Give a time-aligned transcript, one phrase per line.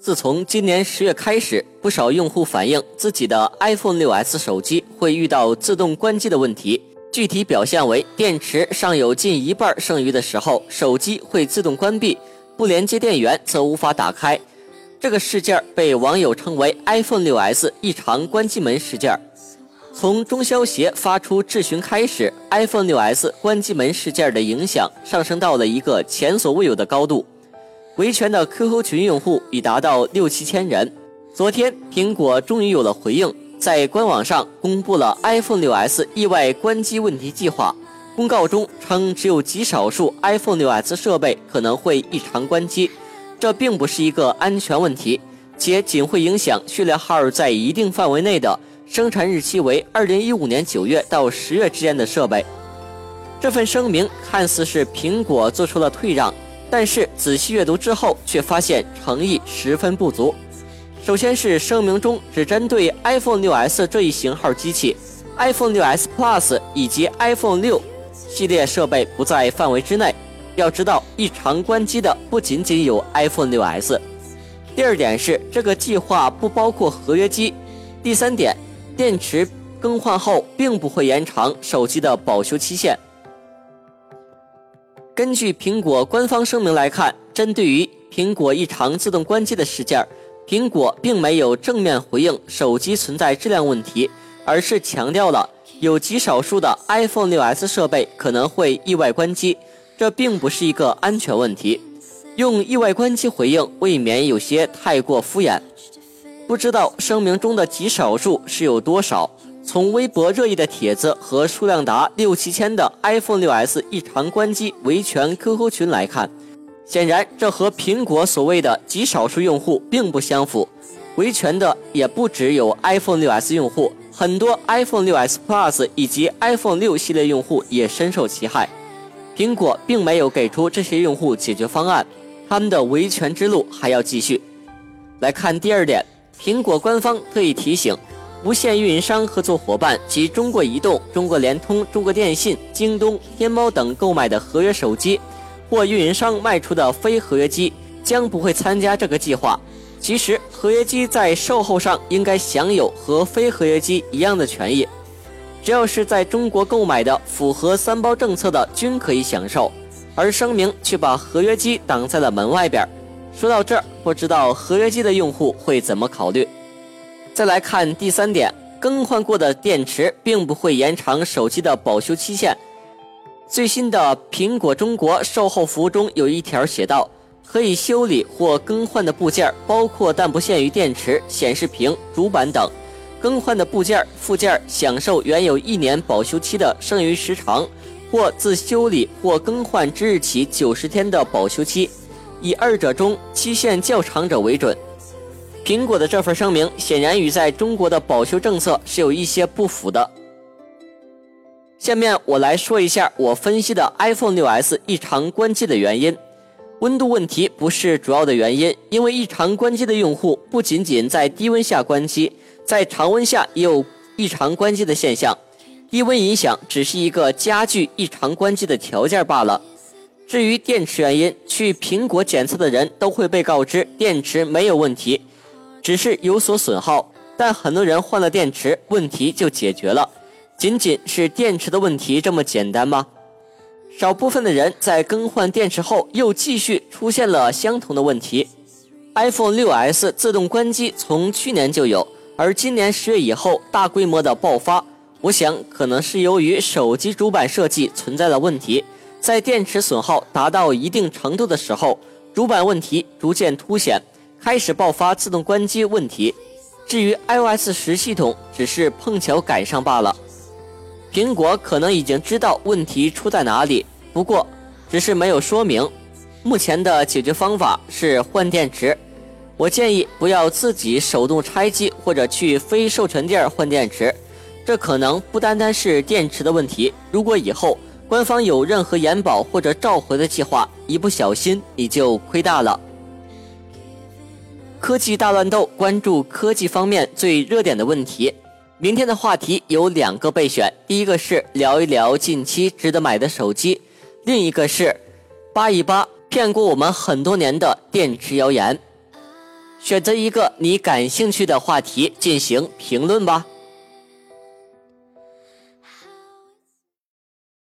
[0.00, 6.80] 自从今年十月开始，不少用户反映自己的 iPhone 6s 手机会遇到自动关机的问题。
[7.10, 12.16] 具体表现为电池尚有近一半剩余的时候，手机会自动关闭；
[12.56, 14.38] 不连接电源则无法打开。
[15.00, 19.18] 这个事件被网友称为 iPhone 6s 异常关机门事件。
[19.92, 27.26] 从中消协发出质询开始，iPhone 6s 关机门事件的影响上升到了一个前所未有的高度。
[27.98, 30.90] 维权的 QQ 群用户已达到六七千人。
[31.34, 37.74] 昨天，苹果终于有了回应，在官网上公布了 iPhone 6s 意外关机问题计划。
[38.14, 42.88] 公告中称，只有极少数 iPhone 6s 设备可能会异常关机，
[43.40, 45.20] 这并不是一个安全问题，
[45.58, 52.46] 且仅会影响序列号在一定范围内的、生产日期为2015年9月到10月之间的设备。
[53.40, 56.32] 这份声明看似是苹果做出了退让。
[56.70, 60.34] 但是仔细阅读之后，却发现诚意十分不足。
[61.04, 64.94] 首先是声明中只针对 iPhone 6s 这一型号机器
[65.38, 67.80] ，iPhone 6s Plus 以及 iPhone 6
[68.12, 70.14] 系列设备不在范围之内。
[70.56, 73.98] 要知道，异常关机的不仅仅有 iPhone 6s。
[74.76, 77.54] 第二点是这个计划不包括合约机。
[78.02, 78.54] 第三点，
[78.96, 79.48] 电池
[79.80, 82.98] 更换后并不会延长手机的保修期限。
[85.18, 90.00] 根据苹果官方声明来看，针对于苹果异常自动关机的事件，
[90.46, 94.08] 苹果并没有正面回应手机存在质量问题，
[94.44, 99.58] 而是强调了有极少数的 iPhone 6s 设备可能会意外关机，
[99.96, 101.80] 这并不是一个安全问题。
[102.36, 105.60] 用意外关机回应，未免有些太过敷衍。
[106.46, 109.28] 不知道声明中的极少数是有多少？
[109.68, 116.30] 从微博热议的帖子和数量达六七千的 iPhone 6s 异常关机维权 QQ 群来看，
[116.86, 120.66] 显然这和苹果所谓的极少数用户并不相符。
[121.16, 128.66] 维权的也不只有 iPhone 6s 用户，很多 iPhone 6s Plus 以及 iPhone 6系列用户也深受其害。
[129.36, 132.06] 苹果并没有给出这些用户解决方案，
[132.48, 134.40] 他们的维权之路还要继续。
[135.20, 136.02] 来看第二点，
[136.40, 137.94] 苹果官方特意提醒。
[138.44, 145.20] 无线运营商合作伙伴及中国移动、中国联通、中国电信、京东、天猫等购买的合约手机，
[145.68, 147.72] 或运营商卖出的非合约机，
[148.04, 149.58] 将不会参加这个计划。
[150.00, 154.86] 其实，合约机在售后上应该享有和非合约机一样的权益，
[155.60, 159.72] 只要是在中国购买的、符合三包政策的，均可以享受。
[160.14, 162.88] 而声明却把合约机挡在了门外边。
[163.36, 166.46] 说到这儿，不知道合约机的用户会怎么考虑？
[167.38, 172.52] 再来看第三点，更换过的电池并不会延长手机的保修期限。
[173.46, 177.08] 最新的苹果中国售后服务中有一条写道：
[177.46, 182.68] 可以修理或更换的部件包括但不限于电池、显示屏、主板等。
[183.20, 187.64] 更换的部件附件享受原有一年保修期的剩余时长，
[188.10, 191.88] 或自修理或更换之日起九十天的保修期，
[192.42, 194.76] 以二者中期限较长者为准。
[195.68, 200.10] 苹果的这份声明显然与在中国的保修政策是有一些不符的。
[201.78, 206.16] 下面我来说一下我分析的 iPhone 6s 异常关机的原因。
[206.80, 212.32] 温度问题不是主要的原因，因为异常关机的用户不仅仅在低温下关机，
[212.64, 213.84] 在常温下也有
[214.16, 215.36] 异常关机的现象。
[215.90, 219.60] 低温影响只是一个加剧异常关机的条件罢了。
[220.26, 225.20] 至于电池原因，去苹果检测的人都会被告知电池没有问题。
[225.82, 230.08] 只是有所损耗，但很多人换了电池，问题就解决了。
[230.56, 233.06] 仅仅是电池的问题这么简单吗？
[233.98, 238.46] 少部分的人在更换电池后，又继续出现了相同的问题。
[239.14, 242.06] iPhone 6s 自动关机从去年就有，
[242.36, 244.84] 而今年十月以后大规模的爆发，
[245.20, 248.84] 我想可能是由于手机主板设计存在了问题，
[249.20, 251.98] 在电池损耗达到一定程度的时候，
[252.32, 254.00] 主板问题逐渐凸显。
[254.42, 256.34] 开始爆发自动关机问题，
[256.86, 260.14] 至于 iOS 十系统只是碰巧赶上罢了。
[261.12, 264.46] 苹果可能已经知道问题出在哪里，不过
[264.90, 265.86] 只是没有说明。
[266.42, 268.96] 目前的解决方法是换电池。
[269.56, 274.14] 我建议不要自己手动拆机或者去非授权店换电池，
[274.64, 276.94] 这可能不单单是电池的问题。
[277.10, 277.76] 如果以后
[278.08, 282.78] 官方有任何延保或者召回的计划，一不小心你就亏大了。
[284.88, 288.32] 科技大乱斗，关注科技方面最热点的问题。
[288.78, 293.78] 明天的话题有两个备选，第一个是聊一聊近期值得买的手机，
[294.24, 294.98] 另一个是
[295.52, 298.78] 扒一扒骗过我们很多年的电池谣言。
[299.78, 303.44] 选择一个你感兴趣的话题进行评论吧。